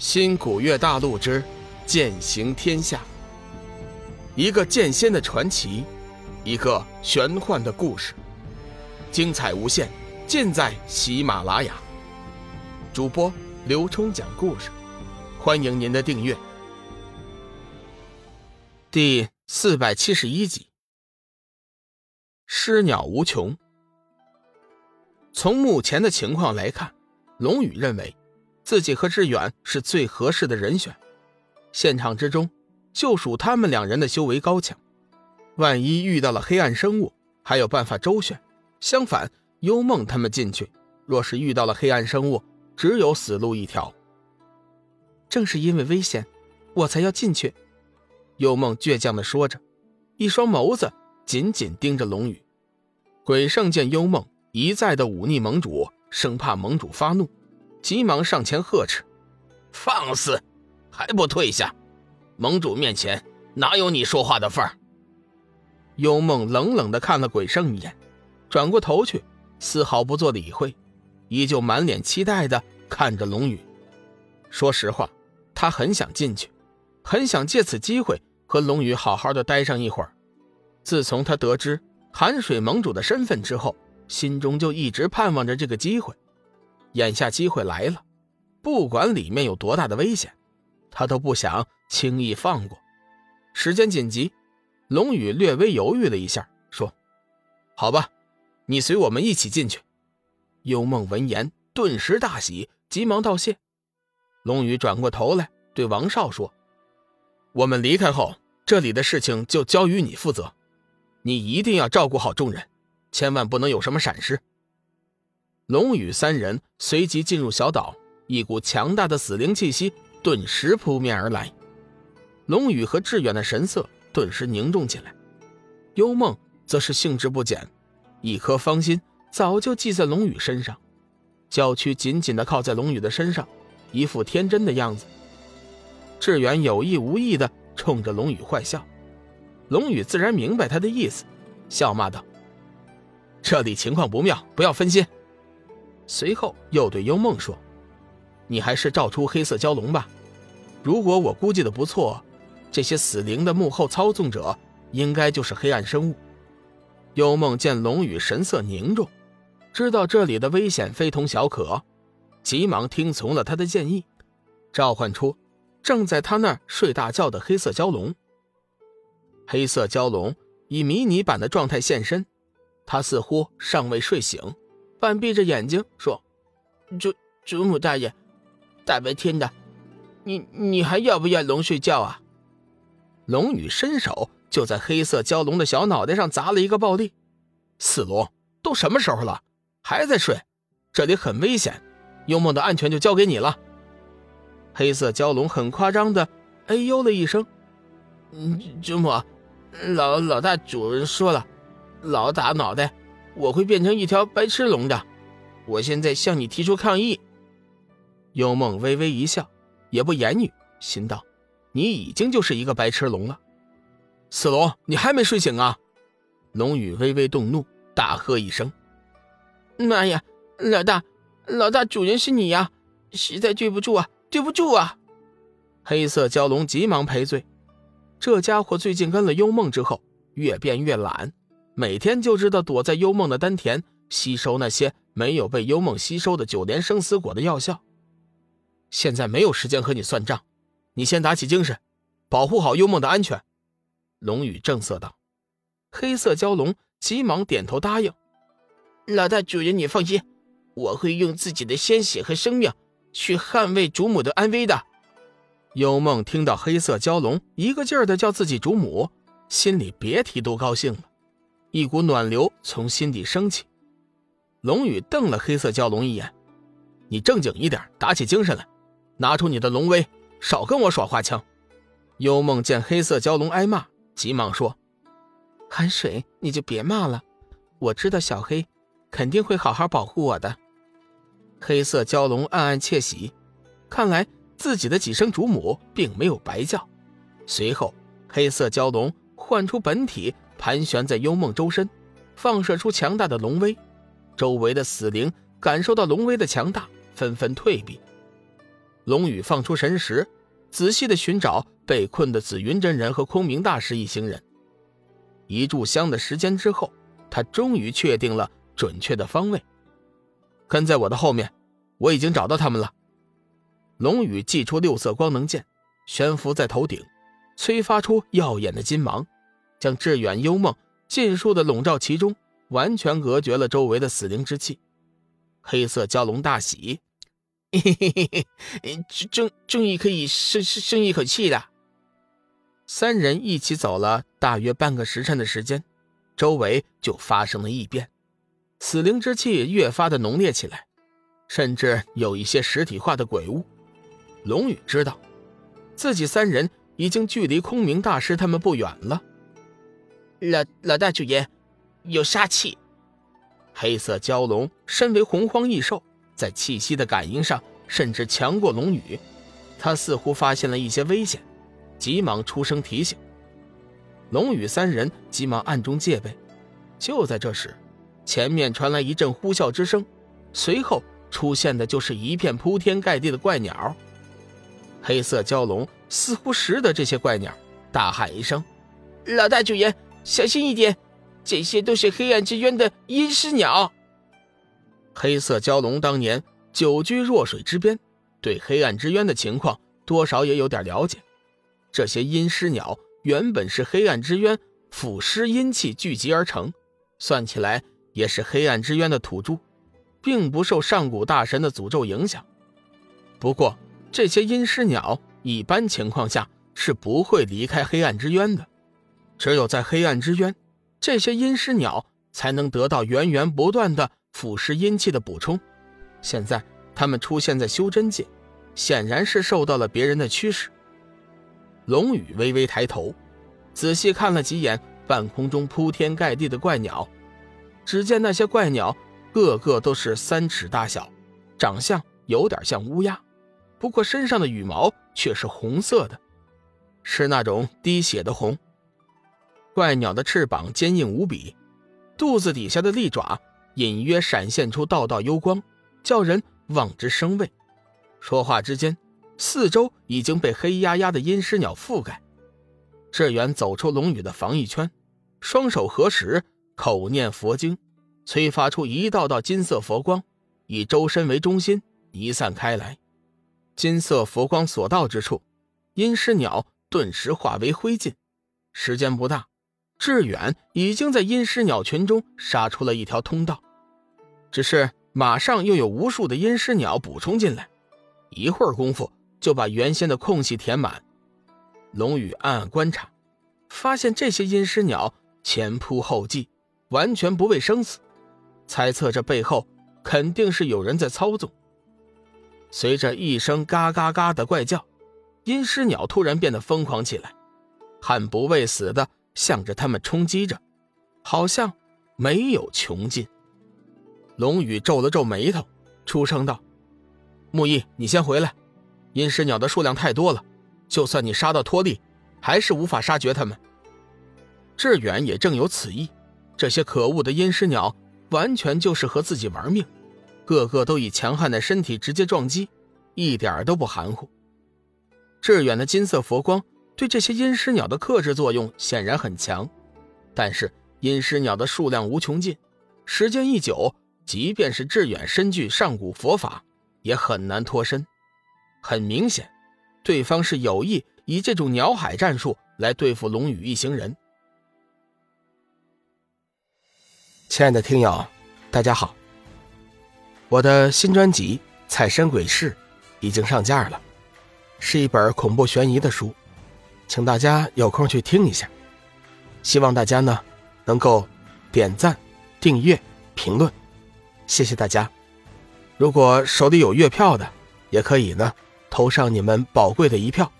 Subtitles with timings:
[0.00, 1.44] 新古月大陆之
[1.84, 3.02] 剑行天下，
[4.34, 5.84] 一个剑仙的传奇，
[6.42, 8.14] 一个玄幻的故事，
[9.12, 9.90] 精彩无限，
[10.26, 11.74] 尽在喜马拉雅。
[12.94, 13.30] 主播
[13.66, 14.70] 刘冲讲故事，
[15.38, 16.34] 欢迎您的订阅。
[18.90, 20.68] 第四百七十一集，
[22.46, 23.54] 狮鸟无穷。
[25.34, 26.94] 从目前的情况来看，
[27.36, 28.16] 龙宇认为。
[28.70, 30.94] 自己和志远是最合适的人选，
[31.72, 32.48] 现场之中
[32.92, 34.78] 就属他们两人的修为高强，
[35.56, 37.12] 万一遇到了黑暗生物，
[37.42, 38.40] 还有办法周旋。
[38.78, 40.70] 相反，幽梦他们进去，
[41.04, 42.44] 若是遇到了黑暗生物，
[42.76, 43.92] 只有死路一条。
[45.28, 46.24] 正是因为危险，
[46.74, 47.52] 我才要进去。
[48.36, 49.58] 幽梦倔强地说着，
[50.16, 50.92] 一双眸子
[51.26, 52.40] 紧紧盯着龙宇。
[53.24, 57.28] 鬼圣见幽梦一再的忤逆盟主，生怕盟主发怒。
[57.82, 59.04] 急忙上前呵斥
[59.72, 60.42] ：“放肆，
[60.90, 61.74] 还不退下！
[62.36, 64.76] 盟主面前哪有你说话的份儿？”
[65.96, 67.94] 幽梦冷冷地看了鬼圣一眼，
[68.48, 69.22] 转过头去，
[69.58, 70.74] 丝毫不做理会，
[71.28, 73.60] 依旧满脸期待地看着龙宇。
[74.48, 75.08] 说实话，
[75.54, 76.50] 他很想进去，
[77.02, 80.12] 很想借此机会和龙宇好好的待上一会儿。
[80.82, 81.78] 自从他得知
[82.12, 83.76] 寒水盟主的身份之后，
[84.08, 86.14] 心中就一直盼望着这个机会。
[86.92, 88.02] 眼下机会来了，
[88.62, 90.32] 不管里面有多大的危险，
[90.90, 92.78] 他都不想轻易放过。
[93.52, 94.32] 时间紧急，
[94.88, 96.92] 龙宇略微犹豫了一下，说
[97.76, 98.10] ：“好吧，
[98.66, 99.80] 你随我们一起进去。”
[100.62, 103.56] 幽梦闻言顿时大喜，急忙道谢。
[104.42, 106.52] 龙宇转过头来对王少说
[107.52, 108.34] ：“我们离开后，
[108.66, 110.52] 这里的事情就交于你负责，
[111.22, 112.68] 你一定要照顾好众人，
[113.10, 114.40] 千万不能有什么闪失。”
[115.70, 117.94] 龙宇三人随即进入小岛，
[118.26, 121.48] 一股强大的死灵气息顿时扑面而来。
[122.46, 125.14] 龙宇和志远的神色顿时凝重起来，
[125.94, 127.64] 幽梦则是兴致不减，
[128.20, 129.00] 一颗芳心
[129.30, 130.76] 早就系在龙宇身上，
[131.48, 133.46] 娇躯紧紧地靠在龙宇的身上，
[133.92, 135.06] 一副天真的样子。
[136.18, 138.84] 志远有意无意地冲着龙宇坏笑，
[139.68, 141.24] 龙宇自然明白他的意思，
[141.68, 142.24] 笑骂道
[143.40, 145.06] ：“这里情况不妙，不要分心。”
[146.12, 147.56] 随后又对幽梦说
[148.48, 150.08] ：“你还是照出黑色蛟龙吧。
[150.82, 152.20] 如果我估计的不错，
[152.72, 154.58] 这些死灵的幕后操纵者
[154.90, 156.16] 应该就是黑暗生物。”
[157.14, 159.08] 幽梦见龙宇神色凝重，
[159.72, 161.80] 知道这里的危险非同小可，
[162.42, 164.04] 急忙听从了他的建议，
[164.72, 165.36] 召唤出
[165.80, 168.12] 正在他那儿睡大觉的黑色蛟龙。
[169.46, 170.34] 黑色蛟龙
[170.66, 172.26] 以迷你版的状态现身，
[172.84, 174.40] 他似乎尚未睡醒。
[175.00, 176.22] 半闭着眼睛说
[177.00, 178.12] ：“主主母大人，
[178.84, 179.50] 大白天的，
[180.24, 182.20] 你你还要不要龙睡觉啊？”
[183.24, 187.14] 龙女伸手就在黑色蛟龙的小脑袋上砸了一个暴力。
[187.78, 188.30] 死龙，
[188.62, 189.40] 都什么时候了，
[189.82, 190.42] 还在睡？
[190.92, 191.82] 这里很危险，
[192.26, 193.58] 幽梦的安全就交给你了。
[194.74, 196.28] 黑色蛟龙很夸张的
[196.66, 197.46] 哎呦了一声
[198.32, 199.08] ：“嗯，主母，
[199.94, 201.46] 老老大主人说了，
[202.02, 202.92] 老大脑袋。”
[203.34, 205.06] 我会变成一条白痴龙的，
[205.66, 207.20] 我现在向你提出抗议。
[208.32, 209.48] 幽梦微微一笑，
[209.90, 211.24] 也不言语，心道：
[211.72, 213.38] 你已经就是一个白痴龙了。
[214.30, 215.76] 死龙，你还没睡醒啊？
[216.52, 217.64] 龙宇微微动怒，
[217.94, 218.72] 大喝一声
[219.78, 220.22] ：“妈呀，
[220.58, 221.02] 老大，
[221.46, 222.70] 老大主人是你呀！
[223.12, 224.96] 实在对不住啊，对不住啊！”
[225.82, 227.44] 黑色蛟龙急忙赔罪。
[228.20, 230.00] 这家伙最近跟了幽梦之后，
[230.34, 231.32] 越变越懒。
[231.80, 237.80] 每天就知道躲在幽梦的丹田吸收那些没有被幽梦吸收的九莲生死果的药效。
[238.90, 240.42] 现在没有时间和你算账，
[240.92, 241.78] 你先打起精神，
[242.28, 243.42] 保护好幽梦的安全。”
[244.20, 245.16] 龙宇正色道。
[245.90, 248.12] 黑色蛟龙急忙点头答应
[249.08, 250.20] ：“老大主人，你放心，
[250.74, 252.70] 我会用自己的鲜血和生命
[253.10, 254.84] 去捍卫主母的安危的。”
[255.76, 259.08] 幽梦听到黑色蛟龙一个劲儿的叫自己主母，
[259.48, 261.04] 心里别提多高兴了。
[261.72, 263.64] 一股暖流从心底升起，
[264.60, 266.34] 龙宇瞪了黑色蛟龙一眼
[267.06, 268.66] ：“你正经一点，打起精神来，
[269.18, 270.04] 拿出你的龙威，
[270.40, 271.40] 少跟我耍花枪。”
[272.18, 273.86] 幽梦见黑色蛟龙挨骂，
[274.16, 274.76] 急忙说
[275.70, 277.22] ：“寒水，你就别骂了，
[277.78, 278.66] 我知道小黑
[279.10, 280.56] 肯定会好好保护我的。”
[281.62, 283.32] 黑色蛟龙暗暗窃喜，
[283.88, 284.26] 看来
[284.56, 286.84] 自己的几声主母并没有白叫。
[287.46, 287.94] 随后，
[288.28, 290.34] 黑色蛟龙唤出本体。
[290.60, 291.88] 盘旋在幽梦周身，
[292.36, 293.74] 放射出强大的龙威。
[294.36, 297.98] 周围的死灵感受到龙威的强大，纷纷退避。
[299.04, 300.28] 龙宇放出神识，
[300.70, 304.42] 仔细的寻找被困的紫云真人和空明大师一行人。
[305.46, 306.92] 一炷香的时间之后，
[307.30, 309.64] 他终于确定了准确的方位。
[310.68, 311.50] 跟在我的后面，
[311.96, 312.92] 我已经找到他们了。
[313.96, 315.64] 龙宇祭出六色光能剑，
[316.06, 317.02] 悬浮在头顶，
[317.56, 319.26] 催发出耀眼的金芒，
[319.80, 320.76] 将致远、幽梦
[321.08, 322.36] 尽数的笼罩其中，
[322.68, 324.78] 完全隔绝了周围的死灵之气。
[325.62, 327.00] 黑色蛟龙大喜，
[327.72, 328.46] 嘿嘿嘿
[328.82, 331.70] 嘿，终终于可以生生一口气了。
[332.86, 335.82] 三人一起走了大约半个时辰的时间，
[336.36, 338.08] 周围就发生了异变，
[338.80, 340.86] 死灵之气越发的浓烈起来，
[341.48, 343.64] 甚至有一些实体化的鬼物。
[344.44, 345.18] 龙宇知道，
[345.94, 349.22] 自己三人已经距离空明大师他们不远了。
[350.40, 351.46] 老老大主爷，
[352.04, 352.78] 有杀气。
[353.74, 356.02] 黑色蛟龙身为洪荒异兽，
[356.34, 359.18] 在气息的感应上甚至强过龙宇，
[359.78, 361.40] 他似乎发现了一些危险。
[361.98, 363.18] 急忙出声提醒，
[364.30, 366.34] 龙宇三人急忙暗中戒备。
[366.98, 367.76] 就在这时，
[368.24, 370.02] 前面传来一阵呼啸之声，
[370.54, 373.94] 随后出现的就是一片铺天盖地的怪鸟。
[375.02, 377.52] 黑色蛟龙似乎识得这些怪鸟，
[377.92, 378.64] 大喊一声
[379.36, 379.94] ：“老大主爷，
[380.24, 380.96] 小心一点，
[381.42, 383.92] 这些都是黑暗之渊的阴尸鸟。”
[385.14, 387.98] 黑色蛟龙当年久居弱水之边，
[388.40, 391.18] 对黑暗之渊的情况多少也有点了解。
[391.92, 394.58] 这些阴尸鸟原本是黑暗之渊
[394.90, 396.72] 腐尸阴气聚集而成，
[397.18, 397.82] 算起来
[398.12, 399.58] 也是黑暗之渊的土著，
[400.22, 402.46] 并不受上古大神的诅咒影响。
[403.38, 403.76] 不过，
[404.12, 408.66] 这些阴尸鸟一般情况下是不会离开黑暗之渊的，
[409.40, 410.54] 只有在黑暗之渊，
[411.00, 415.58] 这些阴尸鸟才能得到源源不断的腐蚀阴气的补充。
[416.20, 416.62] 现在
[416.94, 418.26] 它们出现在修真界，
[418.74, 420.68] 显然是受到了别人的驱使。
[421.86, 423.14] 龙宇微微抬头，
[423.72, 427.08] 仔细看了几眼半空中铺天盖地的怪鸟，
[427.86, 428.94] 只见那些怪鸟
[429.32, 431.10] 个个都是三尺大小，
[431.56, 433.18] 长相有点像乌鸦，
[433.78, 436.20] 不过身上的羽毛却是红色的，
[437.02, 438.58] 是那种滴血的红。
[439.80, 441.56] 怪鸟的翅膀坚硬无比，
[442.18, 443.40] 肚子底下的利爪
[443.76, 445.62] 隐约闪现出道道幽光，
[446.02, 447.50] 叫人望之生畏。
[448.20, 448.94] 说话之间。
[449.38, 452.20] 四周已经被黑压压的阴尸鸟覆盖。
[453.10, 454.90] 志远走出龙宇的防御圈，
[455.40, 456.44] 双手合十，
[456.76, 457.78] 口念佛经，
[458.26, 460.22] 催发出一道道金色佛光，
[460.66, 462.98] 以周身为中心弥散开来。
[463.76, 465.40] 金色佛光所到之处，
[465.94, 468.12] 阴尸鸟顿时化为灰烬。
[468.74, 469.46] 时间不大，
[470.00, 473.62] 志远已经在阴尸鸟群中杀出了一条通道。
[474.50, 477.68] 只是马上又有无数的阴尸鸟补充进来，
[478.30, 479.12] 一会儿功夫。
[479.40, 481.02] 就把原先的空隙填满。
[481.92, 483.08] 龙宇暗暗观察，
[483.70, 486.46] 发现这些阴尸鸟前仆后继，
[486.90, 488.00] 完全不畏生死，
[488.66, 489.66] 猜测这背后
[490.04, 491.50] 肯定是有人在操纵。
[492.70, 494.84] 随着一声嘎嘎嘎的怪叫，
[495.44, 497.32] 阴尸鸟突然变得疯狂起来，
[498.02, 500.60] 悍不畏死的向着他们冲击着，
[501.22, 501.72] 好像
[502.16, 503.26] 没有穷尽。
[504.36, 505.66] 龙宇皱了皱眉头，
[506.06, 506.60] 出声道
[507.50, 508.54] ：“木易，你先回来。”
[509.12, 510.44] 阴尸鸟的数量太多了，
[510.88, 512.00] 就算你杀到脱力，
[512.40, 513.58] 还是无法杀绝他们。
[514.76, 516.08] 志远也正有此意，
[516.56, 517.94] 这些可恶的阴尸鸟
[518.30, 519.84] 完全就是和自己玩命，
[520.44, 522.68] 个个都以强悍的身体直接撞击，
[523.14, 524.28] 一点都不含糊。
[525.40, 526.62] 志远的金色佛光
[527.00, 529.66] 对这些阴尸鸟的克制作用显然很强，
[530.34, 532.54] 但是阴尸鸟的数量无穷尽，
[533.06, 533.94] 时间一久，
[534.26, 536.62] 即便是志远身具上古佛法，
[537.00, 538.06] 也很难脱身。
[538.82, 539.50] 很明显，
[540.04, 544.14] 对方是有意以这种鸟海战术来对付龙宇一行人。
[547.48, 548.26] 亲爱的听友，
[548.70, 549.14] 大家好，
[550.50, 551.56] 我的新专辑
[551.88, 552.72] 《彩山鬼事》
[553.20, 553.98] 已经上架了，
[554.78, 556.34] 是一本恐怖悬疑的书，
[557.10, 558.70] 请大家有空去听一下。
[559.64, 560.38] 希望大家呢
[560.84, 561.26] 能够
[561.72, 562.16] 点赞、
[562.60, 562.96] 订阅、
[563.34, 563.68] 评论，
[564.46, 565.10] 谢谢大家。
[565.96, 567.50] 如果手里有月票的，
[567.90, 568.52] 也可以呢。
[568.88, 570.50] 投上你们宝贵的一票。